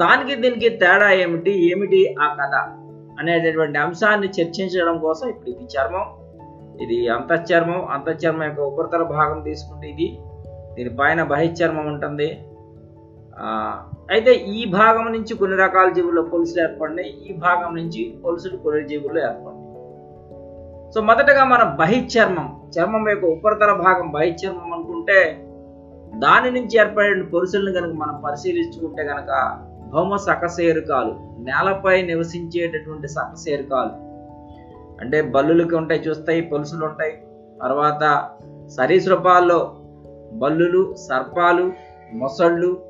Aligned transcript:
దానికి 0.00 0.34
దీనికి 0.34 0.68
తేడా 0.68 1.10
ఏమిటి? 1.10 1.72
ఏమిటి 1.72 2.16
ఆ 2.20 2.36
కథ? 2.40 2.54
అనేటటువంటి 3.20 3.78
అంశాన్ని 3.78 4.26
చర్చించడం 4.26 4.98
కోసం 4.98 5.28
ఇప్పుడు 5.28 5.50
ఇది 5.50 5.64
చర్మం. 5.64 6.06
ఇది 6.80 7.08
అంతఃచర్మం. 7.08 7.84
అంతఃచర్మం 7.84 8.42
యొక్క 8.44 8.60
ఉపరితల 8.60 9.02
భాగం 9.02 9.42
తీసుకుంటే 9.42 9.88
ఇది. 9.88 10.18
దీని 10.74 10.96
పైన 10.96 11.22
బహిశ్చర్మం 11.22 11.86
ఉంటుంది. 11.86 12.46
అయితే 14.10 14.32
ఈ 14.32 14.64
భాగం 14.64 15.12
నుంచి 15.12 15.34
కొన్ని 15.34 15.56
రకాల 15.58 15.92
జీవుల్లో 15.92 16.22
పొలుసులు 16.22 16.62
ఏర్పడినాయి. 16.62 17.18
ఈ 17.30 17.32
భాగం 17.32 17.76
నుంచి 17.76 18.18
పొలుసులు 18.24 18.56
కొన్ని 18.56 18.88
జీవుల్లో 18.88 19.22
ఏర్పడినాయి. 19.22 19.60
సో 20.92 21.00
మొదటగా 21.00 21.44
మన 21.44 21.76
బహిశ్చర్మం 21.80 22.70
చర్మం 22.78 23.08
యొక్క 23.08 23.24
ఉపరితల 23.24 23.72
భాగం 23.72 24.10
బహిశ్చర్మం 24.10 24.72
అనుకుంటే 24.72 25.44
దాని 26.18 26.50
నుంచి 26.50 26.78
ఏర్పడే 26.78 27.22
పొలుసులను 27.22 27.72
కనుక 27.72 27.94
మనం 27.94 28.22
పరిశీలించుకుంటే 28.26 29.04
కనుక 29.04 29.60
భౌమ 29.90 30.16
సకశేరుకాలు 30.16 31.16
నేలపై 31.38 32.02
నివసించేటటువంటి 32.02 33.08
సకశేరుకాలు. 33.08 34.10
అంటే 35.00 35.22
బల్లులకి 35.22 35.74
ఉంటాయి 35.74 36.00
చూస్తాయి 36.00 36.40
పొలుసులు 36.40 36.84
ఉంటాయి. 36.84 37.22
తర్వాత 37.62 38.30
సరీసృపాల్లో 38.68 39.76
బల్లులు 40.32 40.94
సర్పాలు 40.94 41.72
మొసళ్ళు 42.12 42.82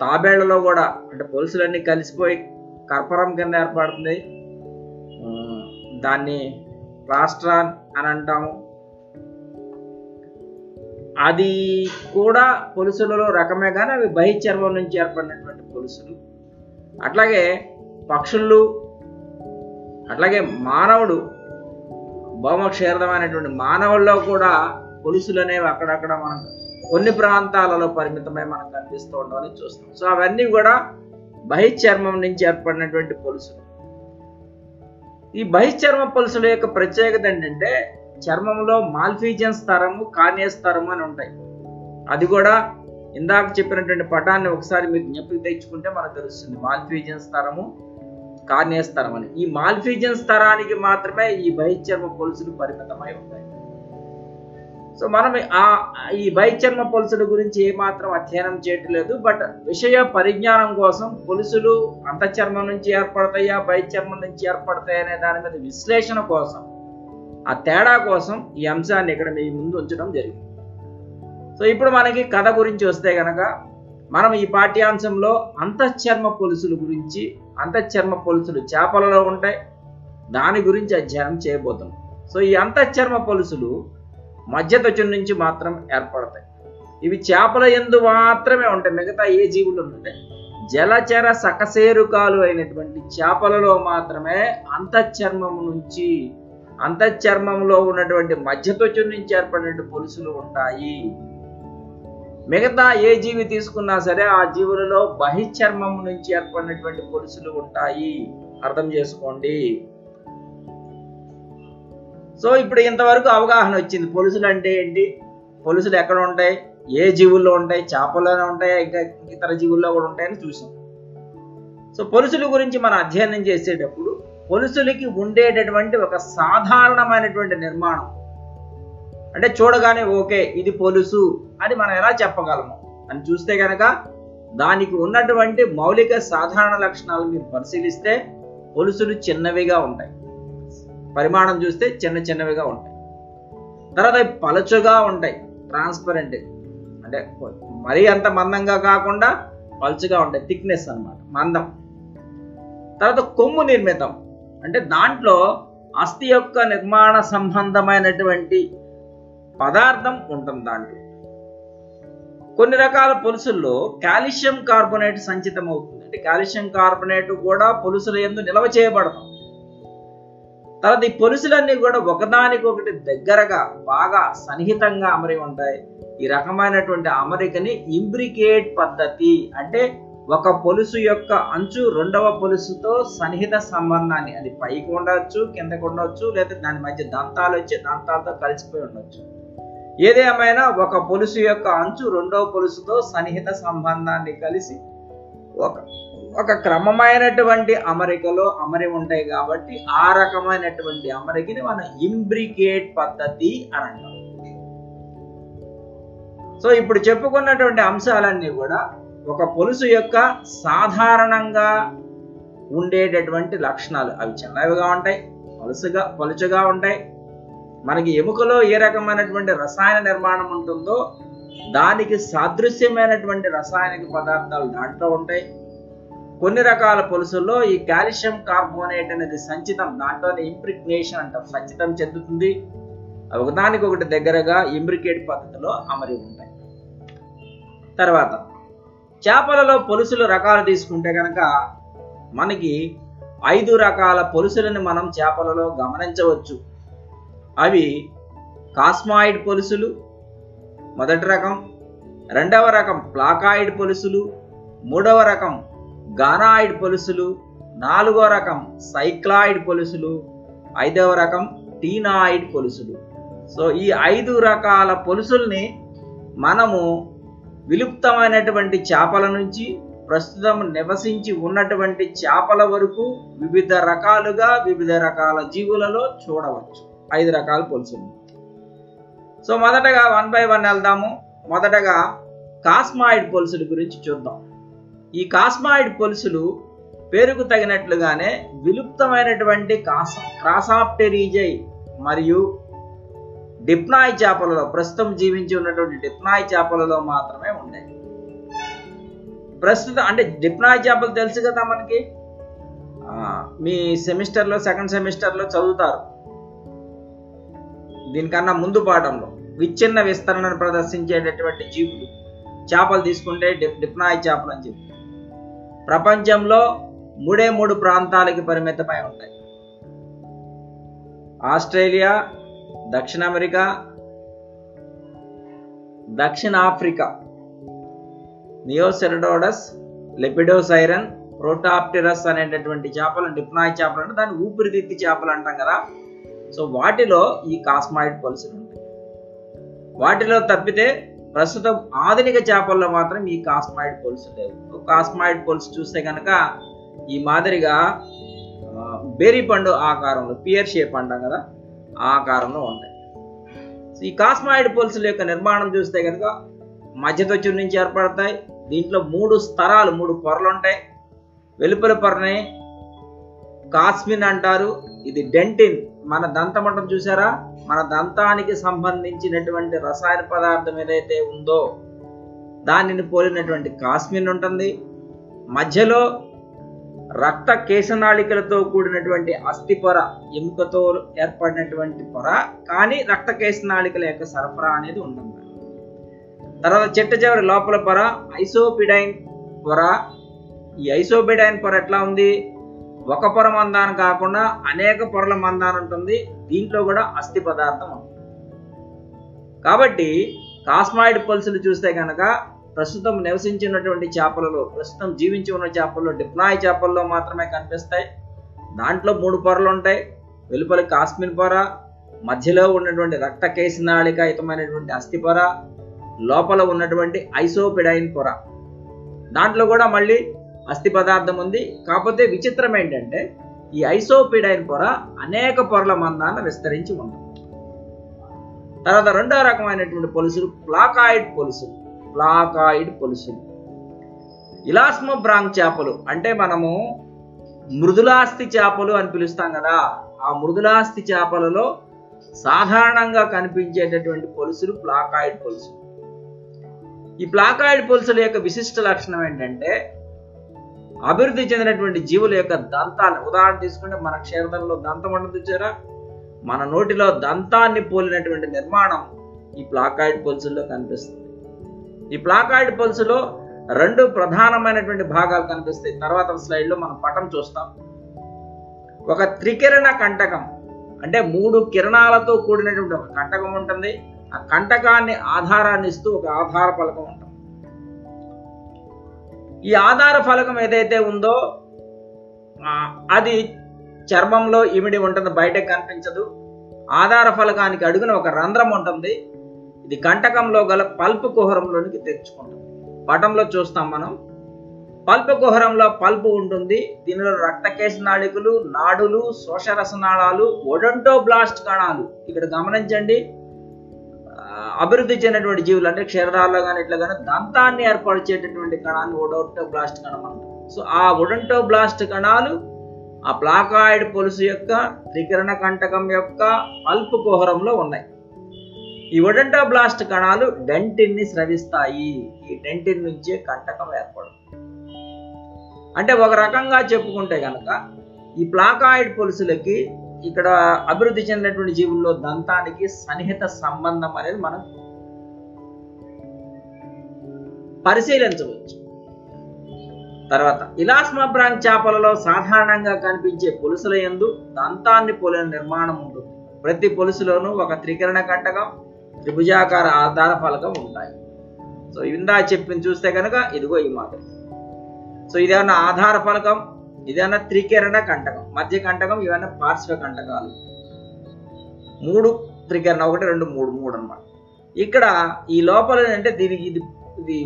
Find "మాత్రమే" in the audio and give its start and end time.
50.74-51.34, 88.00-88.66, 93.78-94.62, 297.00-297.60, 407.02-407.44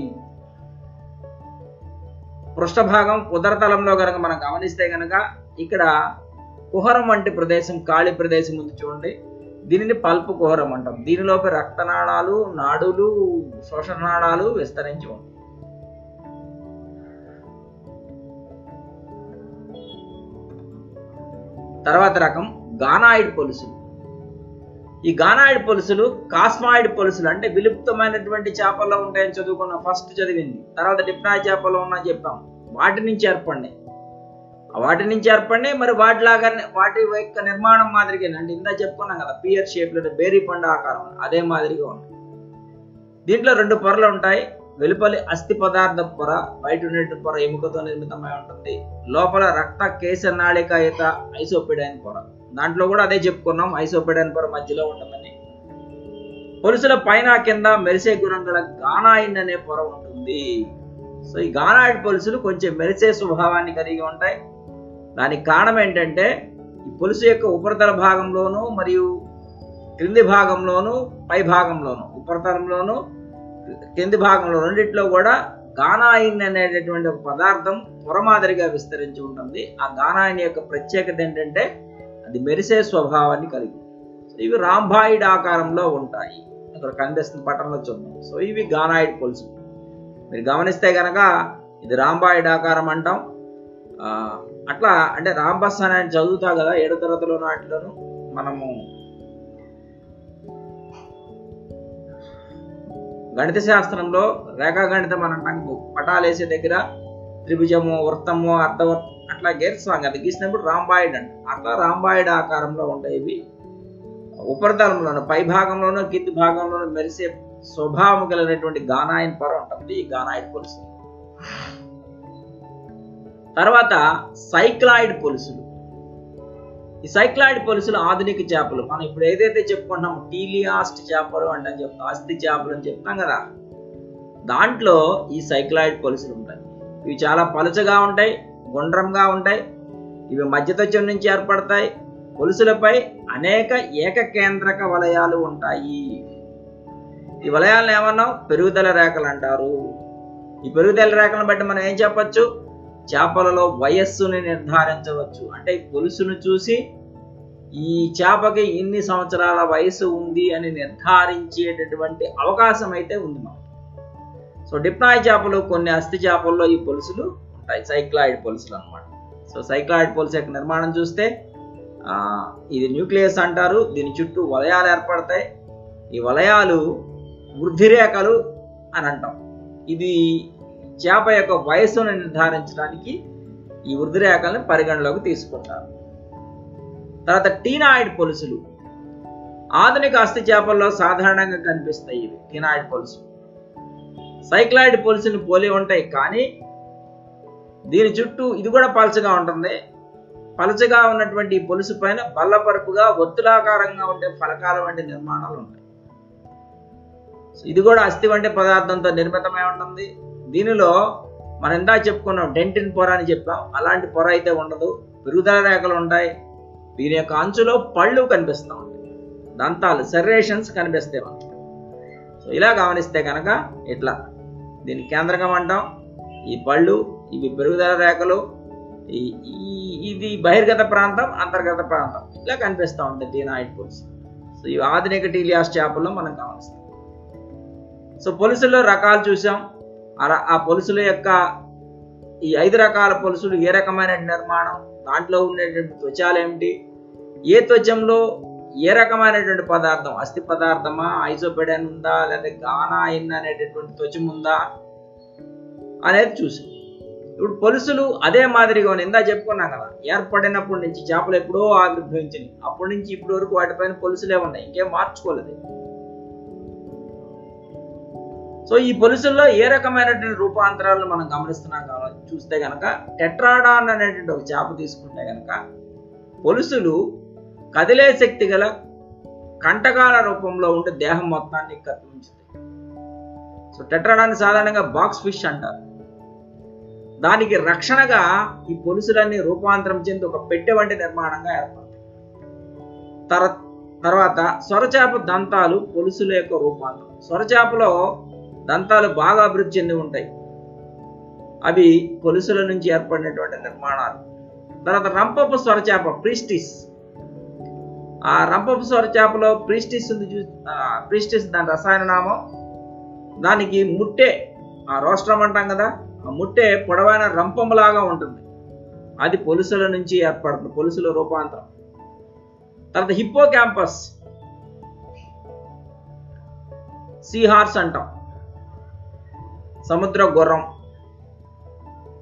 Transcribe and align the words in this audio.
పృష్ఠభాగం 2.56 3.18
ఉదరతలంలో 3.28 3.96
కనుక 3.96 4.16
మనం 4.16 4.38
గమనిస్తే 4.44 4.88
కనుక 4.88 5.14
ఇక్కడ 5.58 6.12
కుహరం 6.72 7.08
వంటి 7.08 7.30
ప్రదేశం 7.30 7.78
ఖాళీ 7.78 8.10
ప్రదేశం 8.10 8.54
ఉంది 8.58 8.72
చూడండి. 8.72 9.20
దీనిని 9.68 9.94
పల్పు 9.94 10.32
కుహరం 10.32 10.72
అంటాం. 10.72 11.04
దీనిలోపే 11.04 11.48
రక్తనాళాలు 11.48 12.52
నాడులు 12.56 13.42
శోషనాళాలు 13.70 14.44
విస్తరించి 14.44 15.08
ఉంటాయి. 15.10 15.28
తర్వాత 21.84 22.18
రకం 22.18 22.78
గానాయిడ్ 22.82 23.38
పొలుసులు. 23.38 23.78
ఈ 25.06 25.16
గానాయిడ్ 25.20 25.68
పొలుసులు 25.68 26.28
కాస్మాయిడ్ 26.32 26.98
పొలుసులు 26.98 27.28
అంటే 27.28 27.48
విలుప్తమైనటువంటి 27.48 28.50
చేపల్లో 28.50 28.96
ఉంటాయని 28.96 29.32
చదువుకున్నాం. 29.32 29.82
ఫస్ట్ 29.90 30.20
చదివింది. 30.20 30.64
తర్వాత 30.78 31.04
డిప్నాయ్ 31.04 31.48
చేపల్లో 31.48 31.80
ఉన్నా 31.80 32.02
చెప్పాం. 32.08 32.66
వాటి 32.72 33.00
నుంచి 33.00 33.28
ఏర్పడినాయి 33.28 33.87
వాటి 34.78 35.04
నుంచి 35.04 35.32
ఏర్పడినాయి 35.32 35.78
మరి 35.78 35.92
వాటిలాగానే 35.92 36.62
వాటి 36.76 37.00
యొక్క 37.00 37.44
నిర్మాణం 37.44 37.92
మాదిరిగా 37.92 38.38
అంటే 38.38 38.52
ఇందా 38.52 38.70
చెప్పుకున్నాం 38.70 39.18
కదా 39.18 39.40
పియర్ 39.44 39.68
షేప్ 39.68 39.94
లేదా 39.94 40.08
బేరీ 40.08 40.40
పండు 40.40 40.66
ఆకారం 40.66 41.22
అదే 41.22 41.42
మాదిరిగా 41.42 41.86
ఉంటుంది 41.90 42.14
దీంట్లో 43.26 43.52
రెండు 43.52 43.74
పొరలు 43.74 44.06
ఉంటాయి. 44.06 44.48
వెలుపలి 44.78 45.18
అస్థి 45.18 45.54
పదార్థ 45.54 46.00
పొర 46.00 46.44
బయట 46.60 46.84
ఉండే 46.84 47.14
పొర 47.14 47.36
ఎముకతో 47.36 47.80
నిర్మితమై 47.80 48.30
ఉంటుంది. 48.30 48.84
లోపల 49.08 49.44
రక్త 49.58 49.86
కేశనాళికాయత 49.86 51.26
ఐసోపిడైన్ 51.42 51.98
పొర. 52.06 52.14
దాంట్లో 52.54 52.86
కూడా 52.86 53.02
అదే 53.02 53.16
చెప్పుకున్నాం 53.16 53.78
ఐసోపిడైన్ 53.78 54.36
పొర 54.36 54.46
మధ్యలో 54.46 54.86
ఉంటుందని 54.86 55.32
పొలుసుల 56.60 56.94
పైన 56.94 57.36
కింద 57.36 57.66
మెరిసే 57.66 58.14
గుణం 58.24 58.48
గల 58.48 58.58
గానాయిన్ 58.60 59.36
అనే 59.36 59.56
పొర 59.56 59.80
ఉంటుంది. 59.80 60.66
సో 61.32 61.38
ఈ 61.38 61.52
గానాయిడ్ 61.52 62.04
పొలుసులు 62.06 62.38
కొంచెం 62.38 62.74
మెరిసే 62.74 63.12
స్వభావాన్ని 63.12 63.74
కలిగి 63.74 64.00
ఉంటాయి. 64.00 64.36
దానికి 65.18 65.42
కారణం 65.44 65.80
ఏంటంటే 65.80 66.26
ఈ 66.86 66.90
పొలుసు 67.00 67.24
యొక్క 67.26 67.46
ఉపరితల 67.46 67.90
భాగంలోను 67.90 68.60
మరియు 68.78 69.06
క్రింది 69.96 70.22
భాగంలోను 70.22 70.92
పై 71.30 71.42
భాగంలోను 71.42 72.04
ఉపరితలంలోను 72.16 72.96
కింది 73.96 74.16
భాగంలో 74.16 74.58
రెండిట్లో 74.64 75.08
కూడా 75.08 75.32
గానాయిన్ 75.80 76.42
అనేటటువంటి 76.42 77.08
ఒక 77.08 77.18
పదార్థం 77.30 77.76
పొర 78.06 78.20
మాదిరిగా 78.20 78.66
విస్తరించి 78.66 79.20
ఉంటుంది. 79.22 79.76
ఆ 79.82 79.86
గానాయిన్ 79.98 80.40
యొక్క 80.40 80.60
ప్రత్యేకత 80.70 81.20
ఏంటంటే 81.20 81.62
అది 82.26 82.38
మెరిసే 82.38 82.78
స్వభావాన్ని 82.82 83.48
కలిగి 83.48 83.78
సో 84.30 84.36
ఇవి 84.46 84.56
రాంబాయిడ్ 84.58 85.24
ఆకారంలో 85.24 85.84
ఉంటాయి. 85.88 86.36
ఇక్కడ 86.74 86.90
కనిపిస్తున్న 86.90 87.44
పటంలో 87.44 87.78
చూద్దాం 87.78 88.22
సో 88.30 88.40
ఇవి 88.40 88.64
గానాయిడ్ 88.74 89.14
పొలుసు. 89.22 89.46
మీరు 90.30 90.44
గమనిస్తే 90.50 90.92
కనుక 90.92 91.18
ఇది 91.84 91.94
రాంబాయిడ్ 91.94 92.48
ఆకారం 92.54 92.88
అంటాం. 92.88 93.18
అట్లా 94.68 94.88
అంటే 94.88 95.32
రాంబస్ 95.32 95.82
అని 95.82 95.94
ఆయన 95.94 96.06
చదువుతా 96.06 96.54
కదా 96.54 96.74
ఏడు 96.74 96.94
తరగతిలో 96.94 97.38
నాటిలోను 97.38 97.90
మనము 98.34 98.98
గణిత 103.40 103.58
శాస్త్రంలో 103.58 104.46
రేఖాగణితం 104.56 105.22
అని 105.22 105.32
అంటాం 105.32 105.94
పటాలు 105.98 106.26
వేసే 106.26 106.44
దగ్గర 106.44 106.80
త్రిభుజము 107.44 108.06
వృత్తము 108.06 108.58
అర్ధవృత్తం 108.58 109.36
అట్లా 109.36 109.50
గీస్తాం 109.50 110.02
అది 110.06 110.18
గీసినప్పుడు 110.18 110.62
రాంబాయిడ్ 110.62 111.16
అంట. 111.16 111.30
అట్లా 111.48 111.76
రాంబాయిడ్ 111.76 112.28
ఆకారంలో 112.28 112.84
ఉంటాయి 112.84 113.16
ఇవి 113.16 113.46
ఉపరితలంలోను 114.40 115.26
పై 115.26 115.44
భాగంలోనూ 115.44 116.02
కింది 116.02 116.30
భాగంలోనూ 116.30 116.90
మెరిసే 116.90 117.44
స్వభావం 117.74 118.28
కలిగినటువంటి 118.28 118.80
గానాయిన్ 118.80 119.32
పొర 119.40 119.48
ఉంటుంది. 119.48 119.94
ఈ 119.94 120.08
గానాయిడ్ 120.08 120.54
పొలుసు. 120.54 120.98
తర్వాత 123.58 124.22
సైక్లాయిడ్ 124.34 125.24
పొలుసులు. 125.24 125.68
ఈ 127.04 127.06
సైక్లాయిడ్ 127.06 127.68
పొలుసులు 127.68 127.96
ఆధునిక 127.96 128.52
చేపలు. 128.52 128.82
మనం 128.82 129.02
ఇప్పుడు 129.02 129.24
ఏదైతే 129.24 129.60
చెప్పుకుంటాం 129.60 130.28
టీలియాస్ట్ 130.32 131.12
చేపలు 131.12 131.44
అంటే 131.44 131.70
చెప్తాం 131.70 132.06
అస్థి 132.08 132.34
చేపలు 132.34 132.72
అని 132.74 132.82
చెప్తాం 132.82 133.16
కదా. 133.16 133.38
దాంట్లో 134.44 135.28
ఈ 135.32 135.40
సైక్లాయిడ్ 135.40 136.04
పొలుసులు 136.04 136.34
ఉంటాయి. 136.34 136.60
ఇవి 137.04 137.24
చాలా 137.24 137.44
పలుచగా 137.44 138.00
ఉంటాయి 138.00 138.48
గుండ్రంగా 138.70 139.28
ఉంటాయి. 139.28 139.64
ఇవి 140.30 140.44
మధ్యతత్వం 140.44 141.06
నుంచి 141.06 141.30
ఏర్పడతాయి. 141.30 141.92
పొలుసులపై 142.40 143.02
అనేక 143.30 143.72
ఏకకేంద్రక 143.72 144.82
వలయాలు 144.82 145.36
ఉంటాయి. 145.36 146.24
ఈ 147.46 147.48
వలయాలను 147.48 147.90
ఏమన్నాం? 147.90 148.46
పెరుగుదల 148.50 148.90
రేఖలు 148.90 149.24
అంటారు. 149.24 149.94
ఈ 150.66 150.70
పెరుగుదల 150.70 151.20
రేఖలను 151.20 151.46
బట్టి 151.46 151.64
మనం 151.64 151.80
ఏం 151.80 151.94
చెప్పచ్చు? 151.94 152.67
చేపలలో 153.14 153.66
వయస్సుని 153.66 154.40
నిర్ధారించవచ్చు. 154.40 155.50
అంటే 155.54 155.90
గొలుసును 155.94 155.94
పొలుసును 155.94 156.34
చూసి 156.48 156.90
ఈ 157.74 158.14
చేపకి 158.20 158.62
ఇన్ని 158.62 159.02
సంవత్సరాల 159.02 159.60
వయసు 159.72 160.04
ఉంది 160.04 160.54
అని 160.54 160.70
నిర్ధారించేటటువంటి 160.72 162.26
అవకాశం 162.26 162.92
అయితే 162.92 163.16
ఉంది 163.16 163.38
మనకి 163.38 163.64
సో 164.70 164.76
డిప్నాయ్ 164.76 165.20
చేపలు 165.28 165.58
కొన్ని 165.60 165.90
అస్థి 165.90 166.16
చేపల్లో 166.16 166.66
ఈ 166.66 166.76
పొలుసులు 166.76 167.22
ఉంటాయి. 167.54 167.84
సైక్లాయిడ్ 167.84 168.44
పొలుసులు 168.46 168.74
అన్నమాట. 168.76 169.04
సో 169.54 169.62
సైక్లాయిడ్ 169.62 170.16
పొలుసు 170.16 170.36
యొక్క 170.36 170.50
నిర్మాణం 170.50 170.90
చూస్తే 170.98 171.52
ఇది 172.72 172.88
న్యూక్లియస్ 172.88 173.38
అంటారు. 173.38 173.92
దీని 173.94 174.14
చుట్టూ 174.20 174.42
వలయాలు 174.44 174.88
ఏర్పడతాయి. 174.92 175.44
ఈ 176.16 176.18
వలయాలు 176.18 177.04
వృద్ధిరేఖలు 177.56 178.34
అని 178.96 179.06
అంటాం. 179.06 179.34
ఇది 179.88 180.12
చేప 181.06 181.28
యొక్క 181.28 181.52
వయస్సును 181.52 182.10
నిర్ధారించడానికి 182.10 183.24
ఈ 183.86 183.94
వృద్ధిరేఖలను 183.94 184.62
పరిగణలోకి 184.62 185.20
తీసుకుంటారు. 185.20 185.98
తర్వాత 187.24 187.62
టీనాయిడ్ 187.62 188.18
పొలుసులు. 188.18 188.78
ఆధునిక 189.72 190.16
అస్థి 190.16 190.40
చేపల్లో 190.40 190.90
సాధారణంగా 190.90 191.56
కనిపిస్తాయి 191.56 192.18
ఇవి 192.18 192.36
టీనాయిడ్ 192.52 192.92
పొలుసు 192.92 193.18
సైక్లాయిడ్ 194.42 195.06
పొలుసుని 195.06 195.38
పోలి 195.38 195.68
ఉంటాయి 195.68 196.02
కానీ 196.02 196.60
దీని 197.86 198.08
చుట్టూ 198.08 198.54
ఇది 198.54 198.68
కూడా 198.68 198.86
పలచగా 198.86 199.32
ఉంటుంది. 199.32 199.74
పలచగా 200.58 201.08
ఉన్నటువంటి 201.08 201.58
పొలుసు 201.58 201.92
పైన 201.92 202.16
బల్లపరుపుగా 202.36 203.08
ఒత్తులాకారంగా 203.08 204.04
ఉండే 204.04 204.28
ఫలకాల 204.40 204.78
వంటి 204.78 205.02
నిర్మాణాలు 205.02 205.58
ఉంటాయి. 205.58 205.84
ఇది 207.70 207.80
కూడా 207.80 208.02
అస్థి 208.02 208.26
వంటి 208.28 208.48
పదార్థంతో 208.48 209.10
నిర్మితమై 209.10 209.62
ఉంటుంది. 209.62 210.16
దీనిలో 210.48 211.24
మనం 211.60 211.78
ఇందా 211.78 211.96
చెప్పుకున్నాం 211.96 212.52
డెంటిన్ 212.52 212.96
పొర 212.96 213.10
అని 213.10 213.24
చెప్పాం. 213.24 213.72
అలాంటి 213.76 214.06
పొర 214.06 214.28
అయితే 214.28 214.50
ఉండదు. 214.50 215.02
పెరుగుదల 215.26 215.68
రేఖలు 215.68 215.94
ఉంటాయి. 215.94 216.28
దీని 216.96 217.14
యొక్క 217.14 217.32
అంచులో 217.32 217.94
పళ్ళు 217.96 218.22
కనిపిస్తూ 218.22 218.74
ఉంటాయి. 218.74 219.14
దంతాలు 219.56 220.02
సెర్రేషన్స్ 220.02 220.74
కనిపిస్తాయి 220.74 221.24
మనకి. 221.24 221.44
సో 222.44 222.52
ఇలా 222.52 222.70
గమనిస్తే 222.70 223.22
కనుక 223.22 223.68
ఇట్లా 223.88 224.26
దీని 224.84 225.02
కేంద్రకం 225.02 225.52
అంటాం. 225.52 226.04
ఈ 226.46 226.64
పళ్ళు 226.68 227.24
ఇవి 227.32 227.48
పెరుగుదల 227.48 227.96
రేఖలు 227.96 228.52
ఈ- 229.10 230.14
ఇది 230.14 230.42
బహిర్గత 230.42 230.90
ప్రాంతం 230.90 231.32
అంతర్గత 231.32 231.88
ప్రాంతం. 231.88 232.40
ఇట్లా 232.40 232.54
కనిపిస్తూ 232.54 233.04
ఉంటుంది 233.04 233.32
టీనాయిడ్ 233.32 233.78
పులుసు 233.78 234.04
సో 234.62 234.68
ఈ 234.68 234.78
ఆధునిక 234.78 235.26
టీలియాస్ 235.26 235.78
చేపల్లో 235.78 236.10
మనం 236.10 236.36
గమనిస్తాం. 236.40 236.78
సో 238.20 238.30
పులుసుల్లో 238.30 238.80
రకాలు 238.80 239.30
చూసాం. 239.30 239.68
అలా 240.20 240.46
ఆ 240.48 240.56
పొలుసుల 240.56 241.00
యొక్క 241.00 241.58
ఈ 242.42 242.56
ఐదు 242.58 242.76
రకాల 242.76 243.20
పొలుసులు 243.24 243.54
ఏ 243.54 243.70
రకమైన 243.70 244.10
నిర్మాణం 244.10 245.04
దాంట్లో 245.04 245.44
ఉండేటువంటి 245.44 245.94
త్వచాలు 245.94 246.38
ఏమిటి 246.38 246.88
ఏ 247.46 247.60
త్వచంలో 247.60 248.42
ఏ 248.76 248.92
రకమైనటువంటి 248.92 249.62
పదార్థం 249.62 250.16
అస్థి 250.16 250.40
పదార్థమా 250.40 251.20
ఐసోపెడన్ 251.24 251.86
ఉందా 251.86 252.26
లేదా 252.30 252.70
గానాయిన్ 252.70 253.32
అనేటటువంటి 253.32 253.92
త్వచం 253.92 254.26
ఉందా 254.26 254.60
అనేది 256.04 256.44
చూసాం. 256.44 256.66
ఇప్పుడు 257.34 257.52
పొలుసులు 257.52 258.20
అదే 258.22 258.46
మాదిరిగా 258.46 258.90
ఉన్నాయి. 258.90 259.06
ఇందా 259.06 259.18
చెప్పుకున్నాం 259.18 259.70
కదా 259.70 259.90
ఏర్పడినప్పటి 260.04 260.80
నుంచి 260.80 261.04
చేపలు 261.04 261.36
ఎప్పుడో 261.36 261.70
ఆవిర్భవించినాయి. 261.70 262.52
అప్పటి 262.64 262.96
నుంచి 262.96 263.12
ఇప్పటి 263.12 263.34
వరకు 263.34 263.56
వాటిపైన 263.56 263.92
పొలుసులే 263.92 264.36
ఉన్నాయి. 264.36 264.66
ఇంకేం 264.66 264.90
మార్చుకోలేదు. 264.90 265.48
సో 268.68 268.78
ఈ 268.78 268.92
పొలుసుల్లో 268.92 269.48
ఏ 269.48 269.68
రకమైనటువంటి 269.68 270.38
రూపాంతరాలను 270.38 271.06
మనం 271.06 271.30
గమనిస్తున్నాం 271.36 271.86
కావాలి 271.86 272.34
చూస్తే 272.34 272.58
కనుక 272.58 272.94
టెట్రాడాన్ 273.18 273.90
అనేటువంటి 273.90 274.32
ఒక 274.32 274.40
చేప 274.40 274.78
తీసుకుంటే 274.78 275.24
కనుక 275.24 275.66
పొలుసులు 276.44 277.22
కదిలే 277.78 278.16
శక్తి 278.20 278.48
గల 278.48 278.74
కంటకాల 279.64 280.20
రూపంలో 280.20 280.72
ఉండే 280.72 280.90
దేహం 280.90 281.30
మొత్తాన్ని 281.30 281.74
కత్తిరించుతాయి 281.74 282.62
సో 283.78 283.84
టెట్రాడాన్ 283.84 284.36
సాధారణంగా 284.36 284.80
బాక్స్ 284.80 285.22
ఫిష్ 285.22 285.46
అంటారు. 285.46 285.88
దానికి 287.20 287.56
రక్షణగా 287.56 288.22
ఈ 288.70 288.74
పొలుసులన్నీ 288.74 289.40
రూపాంతరం 289.40 290.00
చెంది 290.00 290.24
ఒక 290.24 290.50
పెట్టె 290.50 290.72
వంటి 290.72 290.96
నిర్మాణంగా 290.96 291.62
ఏర్పడతాయి. 291.62 292.02
తర 293.28 293.46
తర్వాత 294.04 294.60
సొరచేప 294.70 295.24
దంతాలు 295.24 295.78
పొలుసుల 295.78 296.36
యొక్క 296.36 296.52
రూపాంతరం. 296.52 297.20
సొరచేపలో 297.28 298.24
దంతాలు 298.68 299.08
బాగా 299.08 299.42
అభివృద్ధి 299.42 299.78
చెంది 299.78 299.94
ఉంటాయి. 299.94 300.24
అవి 301.64 302.20
పొలుసుల 302.24 302.66
నుంచి 302.66 302.90
ఏర్పడినటువంటి 302.92 303.56
నిర్మాణాలు. 303.56 304.38
తర్వాత 304.84 305.16
రంపపు 305.16 305.56
స్వరచేప 305.56 306.22
ప్రీస్టిస్. 306.22 306.86
ఆ 308.24 308.54
రంపపు 308.54 308.84
స్వరచేపలో 308.84 309.54
ప్రీస్టిస్ 309.54 310.12
ఉంది 310.12 310.24
చూ 310.24 310.44
ప్రీస్టిస్ 311.08 311.46
దాని 311.46 311.68
రసాయన 311.70 312.02
నామం. 312.02 312.58
దానికి 313.42 313.98
ముట్టే 313.98 314.56
ఆ 314.90 314.98
రోస్ట్రం 314.98 315.42
అంటాం 315.42 315.68
కదా 315.68 315.84
ఆ 316.26 316.30
ముట్టే 316.30 316.86
పొడవైన 316.88 317.26
రంపంలాగా 317.26 318.02
ఉంటుంది. 318.02 318.40
అది 319.20 319.36
పొలుసుల 319.36 319.86
నుంచి 319.86 320.18
ఏర్పడుతుంది 320.18 320.68
పొలుసుల 320.68 321.12
రూపాంతరం. 321.12 321.62
తర్వాత 322.92 323.12
హిప్పో 323.12 323.50
క్యాంపస్ 323.50 324.12
సీ 327.22 327.46
హార్స్ 327.46 327.76
అంటాం. 327.76 328.17
సముద్ర 329.88 330.24
గుర్రం. 330.24 330.62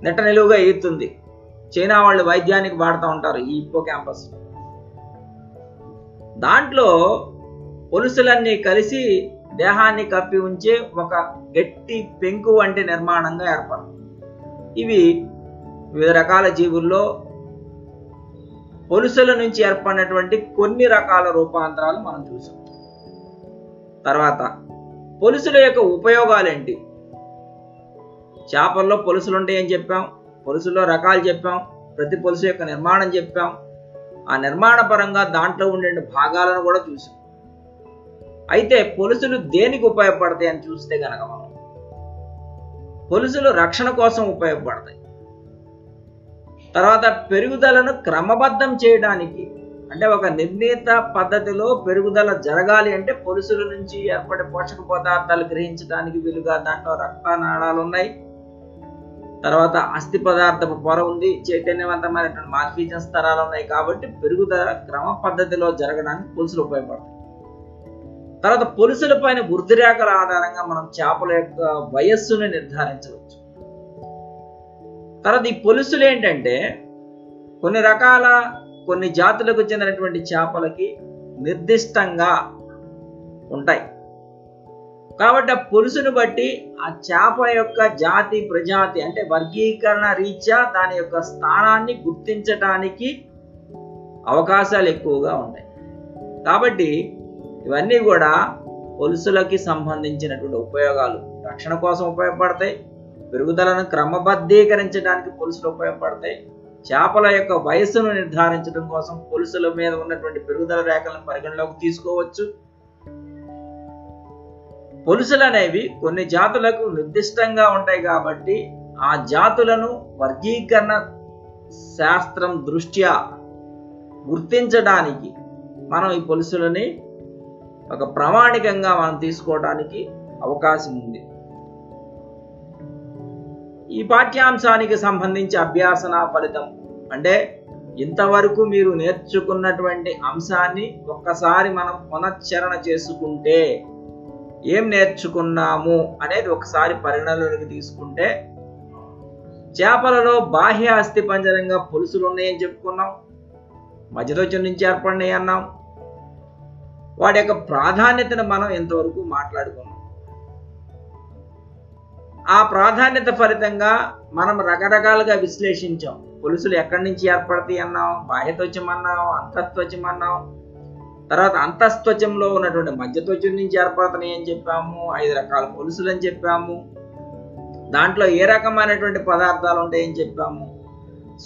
నెట్ట 0.03 0.21
నిలువుగా 0.21 0.57
ఈతుంది 0.57 1.19
చైనా 1.79 2.03
వాళ్ళు 2.03 2.23
వైద్యానికి 2.23 2.77
వాడుతూ 2.77 3.09
ఉంటారు 3.09 3.37
ఈ 3.37 3.59
ఇప్పో 3.59 3.81
క్యాంపస్ 3.81 4.31
దాంట్లో 6.39 6.89
పొలుసులన్నీ 7.93 8.57
కలిసి 8.57 9.33
దేహాన్ని 9.55 10.05
కప్పి 10.05 10.39
ఉంచే 10.39 10.91
ఒక 10.95 11.15
గట్టి 11.59 12.11
పెంకు 12.23 12.59
వంటి 12.59 12.85
నిర్మాణంగా 12.85 13.53
ఏర్పడుతుంది. 13.53 14.03
ఇవి 14.81 15.29
వివిధ 15.93 16.11
రకాల 16.11 16.49
జీవుల్లో 16.49 17.23
పొలుసుల 18.91 19.35
నుంచి 19.35 19.63
ఏర్పడినటువంటి 19.63 20.37
కొన్ని 20.57 20.87
రకాల 20.87 21.31
రూపాంతరాలు 21.31 21.97
మనం 21.97 22.35
చూసాం. 22.35 22.57
తర్వాత 24.07 24.59
పొలుసుల 25.23 25.57
యొక్క 25.57 25.79
ఉపయోగాలు 25.79 26.49
ఏంటి 26.49 26.86
చేపల్లో 28.55 28.97
పొలుసులు 28.97 29.37
ఉంటాయని 29.37 29.73
చెప్పాం. 29.73 30.09
పొలుసుల్లో 30.47 30.85
రకాలు 30.85 31.21
చెప్పాం. 31.21 31.61
ప్రతి 31.99 32.17
పొలుసు 32.17 32.47
యొక్క 32.47 32.63
నిర్మాణం 32.63 33.09
చెప్పాం. 33.09 33.57
ఆ 34.29 34.37
నిర్మాణ 34.37 34.81
పరంగా 34.81 35.25
దాంట్లో 35.25 35.69
ఉండే 35.69 36.01
భాగాలను 36.01 36.63
కూడా 36.63 36.81
చూసాం. 36.93 37.15
అయితే 38.51 38.97
పొలుసులు 38.99 39.37
దేనికి 39.37 39.87
ఉపయోగపడతాయి 39.87 40.49
అని 40.49 40.59
చూస్తే 40.59 40.97
గనక 40.97 41.23
మనం 41.23 41.47
పొలుసులు 43.13 43.51
రక్షణ 43.51 43.91
కోసం 43.91 44.25
ఉపయోగపడతాయి. 44.29 45.01
తర్వాత 46.75 47.31
పెరుగుదలను 47.31 47.93
క్రమబద్ధం 47.93 48.77
చేయడానికి 48.77 49.51
అంటే 49.93 50.07
ఒక 50.07 50.27
నిర్ణీత 50.27 51.13
పద్ధతిలో 51.17 51.85
పెరుగుదల 51.89 52.33
జరగాలి 52.33 52.93
అంటే 52.93 53.13
పొలుసుల 53.13 53.57
నుంచి 53.57 54.09
ఏర్పడే 54.09 54.45
పోషక 54.45 54.81
పదార్థాలు 54.81 55.45
గ్రహించడానికి 55.45 56.19
వీలుగా 56.19 56.57
దాంట్లో 56.57 56.95
రక్తనాళాలు 56.95 57.81
ఉన్నాయి 57.81 58.26
తర్వాత 59.45 59.77
అస్థి 59.77 60.19
పదార్థపు 60.19 60.75
పొర 60.75 61.01
ఉంది 61.01 61.45
చైతన్యవంతమైనటువంటి 61.51 62.49
మార్ఫీజన్ 62.49 63.13
తరాలు 63.13 63.41
ఉన్నాయి 63.41 63.65
కాబట్టి 63.65 64.07
పెరుగుదల 64.07 64.73
క్రమ 64.73 65.21
పద్ధతిలో 65.25 65.73
జరగడానికి 65.73 66.29
పులుసులు 66.35 66.63
ఉపయోగపడతాయి. 66.63 67.13
తర్వాత 68.43 68.77
పొలుసుల 68.79 69.21
పైన 69.25 69.41
వృద్ధిరేఖల 69.41 70.09
ఆధారంగా 70.09 70.67
మనం 70.67 70.89
చేపల 71.01 71.33
యొక్క 71.33 71.91
వయస్సును 71.95 72.47
నిర్ధారించవచ్చు. 72.47 73.37
తర్వాత 75.23 75.47
ఈ 75.47 75.61
పొలుసులు 75.61 76.05
ఏంటంటే 76.05 76.85
కొన్ని 77.61 77.81
రకాల 77.81 78.53
కొన్ని 78.87 79.09
జాతులకు 79.09 79.61
చెందినటువంటి 79.61 80.19
చేపలకి 80.19 80.99
నిర్దిష్టంగా 81.39 82.53
ఉంటాయి. 83.53 83.81
కాబట్టి 85.21 85.53
ఆ 85.53 85.55
పొలుసును 85.55 86.11
బట్టి 86.11 86.75
ఆ 86.83 86.89
చేప 86.89 87.47
యొక్క 87.57 87.87
జాతి 87.87 88.49
ప్రజాతి 88.53 89.03
అంటే 89.03 89.29
వర్గీకరణ 89.33 90.13
రీత్యా 90.13 90.73
దాని 90.77 90.97
యొక్క 90.97 91.21
స్థానాన్ని 91.21 92.03
గుర్తించటానికి 92.07 93.25
అవకాశాలు 94.27 94.89
ఎక్కువగా 94.89 95.35
ఉంటాయి. 95.35 95.67
కాబట్టి 96.45 97.19
ఇవన్నీ 97.67 97.99
కూడా 97.99 98.59
పొలుసులకి 99.01 99.59
సంబంధించినటువంటి 99.59 100.57
ఉపయోగాలు. 100.57 101.49
రక్షణ 101.49 101.75
కోసం 101.75 102.05
ఉపయోగపడతాయి. 102.05 102.87
పెరుగుదలను 103.33 103.85
క్రమబద్ధీకరించడానికి 103.85 105.31
పొలుసులు 105.31 105.71
ఉపయోగపడతాయి. 105.71 106.47
చేపల 106.93 107.27
యొక్క 107.27 107.53
వయస్సును 107.53 108.13
నిర్ధారించడం 108.13 108.89
కోసం 108.89 109.25
పొలుసుల 109.33 109.73
మీద 109.73 109.95
ఉన్నటువంటి 109.95 110.41
పెరుగుదల 110.41 110.81
రేఖలను 110.81 111.27
పరిగణలోకి 111.29 111.73
తీసుకోవచ్చు. 111.83 112.67
పొలుసులు 115.09 115.45
అనేవి 115.45 115.95
కొన్ని 116.01 116.25
జాతులకు 116.25 116.85
నిర్దిష్టంగా 116.85 117.71
ఉంటాయి 117.71 118.03
కాబట్టి 118.03 118.73
ఆ 119.01 119.25
జాతులను 119.25 120.17
వర్గీకరణ 120.17 120.93
శాస్త్రం 121.99 122.67
దృష్ట్యా 122.73 123.13
గుర్తించడానికి 124.31 125.35
మనం 125.89 126.11
ఈ 126.11 126.21
పొలుసులని 126.21 127.03
ఒక 127.93 128.17
ప్రామాణికంగా 128.17 129.01
మనం 129.01 129.19
తీసుకోవడానికి 129.19 130.09
అవకాశం 130.43 130.93
ఉంది. 130.93 131.23
ఈ 133.95 134.03
పాఠ్యాంశానికి 134.03 134.97
సంబంధించి 134.97 135.57
అభ్యాసన 135.57 136.31
ఫలితం 136.35 136.67
అంటే 137.13 137.63
ఇంతవరకు 137.99 138.65
మీరు 138.65 138.91
నేర్చుకున్నటువంటి 138.91 140.19
అంశాన్ని 140.25 141.01
ఒక్కసారి 141.09 141.69
మనం 141.75 142.09
పునశ్చరణ 142.15 142.81
చేసుకుంటే 142.89 143.87
ఏం 144.67 144.91
నేర్చుకున్నాము 144.91 146.19
అనేది 146.23 146.49
ఒకసారి 146.49 146.95
పరిగణలోకి 146.95 147.65
తీసుకుంటే 147.65 148.53
చేపలలో 149.81 150.41
బాహ్య 150.41 150.87
అస్థి 150.87 151.21
పంజరంగా 151.21 151.79
పులుసులు 151.79 152.27
ఉన్నాయని 152.27 152.63
చెప్పుకున్నాం 152.63 153.15
మధ్యదోచం 154.13 154.65
నుంచి 154.65 154.85
ఏర్పడినాయి 154.85 155.33
అన్నాం. 155.33 155.71
వాటి 157.19 157.39
యొక్క 157.39 157.69
ప్రాధాన్యతను 157.69 158.43
మనం 158.43 158.69
ఇంతవరకు 158.69 159.23
మాట్లాడుకున్నాం. 159.23 159.97
ఆ 162.49 162.63
ప్రాధాన్యత 162.63 163.35
ఫలితంగా 163.35 164.13
మనం 164.33 164.61
రకరకాలుగా 164.61 165.35
విశ్లేషించాం. 165.35 166.41
పులుసులు 166.45 166.75
ఎక్కడి 166.75 167.05
నుంచి 167.05 167.29
ఏర్పడతాయి 167.29 167.79
అన్నాం 167.79 168.27
బాహ్యత్వచం 168.27 168.89
అన్నాం 168.89 169.19
అంతఃత్వచం 169.19 170.07
అన్నాం. 170.07 170.56
తర్వాత 171.31 171.55
అంతస్త్వచంలో 171.55 172.55
ఉన్నటువంటి 172.55 172.91
మధ్యత్వచం 172.91 173.57
నుంచి 173.57 173.81
ఏర్పడుతున్నాయి 173.81 174.35
అని 174.35 174.45
చెప్పాము 174.45 175.13
ఐదు 175.17 175.35
రకాల 175.35 175.65
పొలుసులు 175.79 176.11
అని 176.11 176.19
చెప్పాము. 176.19 176.85
దాంట్లో 177.91 178.27
ఏ 178.27 178.45
రకమైనటువంటి 178.45 179.19
పదార్థాలు 179.19 179.81
ఉంటాయని 179.81 180.13
చెప్పాము. 180.13 180.77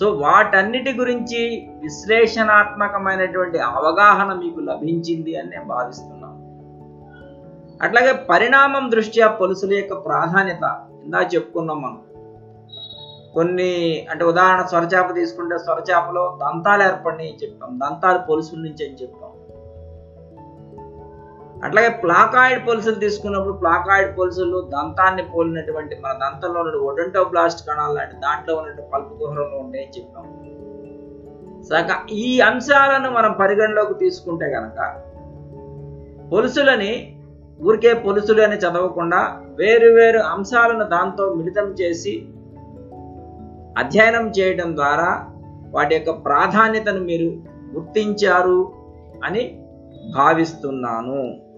సో 0.00 0.10
వాటన్నిటి 0.10 0.92
గురించి 0.92 1.68
విశ్లేషణాత్మకమైనటువంటి 1.82 3.58
అవగాహన 3.58 4.34
మీకు 4.34 4.60
లభించింది 4.60 5.38
అని 5.38 5.50
నేను 5.50 5.64
భావిస్తున్నాను. 5.64 6.20
అట్లాగే 7.82 8.12
పరిణామం 8.12 8.90
దృష్ట్యా 8.90 9.28
పొలుసుల 9.28 9.72
యొక్క 9.72 10.06
ప్రాధాన్యత 10.06 10.86
ఇందా 11.04 11.18
చెప్పుకున్నాం 11.18 11.82
మనం. 11.82 11.98
కొన్ని 13.34 14.06
అంటే 14.10 14.24
ఉదాహరణ 14.24 14.66
స్వరచాప 14.66 15.14
తీసుకుంటే 15.14 15.58
స్వరచాపలో 15.58 16.38
దంతాలు 16.42 16.82
ఏర్పడినాయి 16.82 17.30
అని 17.30 17.46
చెప్పాం 17.46 17.78
దంతాలు 17.78 18.18
పొలుసుల 18.18 18.58
నుంచి 18.58 18.86
అని 18.88 19.02
చెప్పాం. 19.02 19.29
అట్లాగే 21.64 21.88
ప్లాకాయిడ్ 21.88 22.68
పొలుసులు 22.68 22.94
తీసుకున్నప్పుడు 22.94 23.54
ప్లాకాయిడ్ 23.54 24.18
పొలుసులు 24.18 24.60
దంతాన్ని 24.60 25.22
పోలినటువంటి 25.22 25.96
మన 26.04 26.12
దంతంలో 26.12 26.60
ఉన్న 26.60 26.76
ఒడంటో 26.76 27.24
బ్లాస్ట్ 27.24 27.68
కణాలు 27.68 27.94
లాంటి 27.94 28.16
దాంట్లో 28.16 28.54
ఉన్నటువంటి 28.56 28.90
పల్పు 28.94 29.14
కుహరంలో 29.14 29.58
ఉంటాయని 29.58 30.00
చెప్పాం. 30.00 30.26
సక 31.62 32.12
ఈ 32.12 32.40
అంశాలను 32.40 33.10
మనం 33.10 33.32
పరిగణలోకి 33.32 33.94
తీసుకుంటే 33.94 34.50
కనుక 34.50 35.02
పొలుసులని 36.32 37.16
ఊరికే 37.62 37.94
పొలుసులు 37.94 38.42
అని 38.42 38.56
చదవకుండా 38.56 39.40
వేరు 39.58 39.88
వేరు 39.88 40.18
అంశాలను 40.18 40.84
దాంతో 40.84 41.34
మిళితం 41.34 41.64
చేసి 41.64 42.26
అధ్యయనం 43.78 44.28
చేయడం 44.28 44.76
ద్వారా 44.76 45.26
వాటి 45.70 45.94
యొక్క 45.94 46.24
ప్రాధాన్యతను 46.24 47.00
మీరు 47.00 47.26
గుర్తించారు 47.74 48.72
అని 49.24 49.62
భావిస్తున్నాను. 50.16 51.49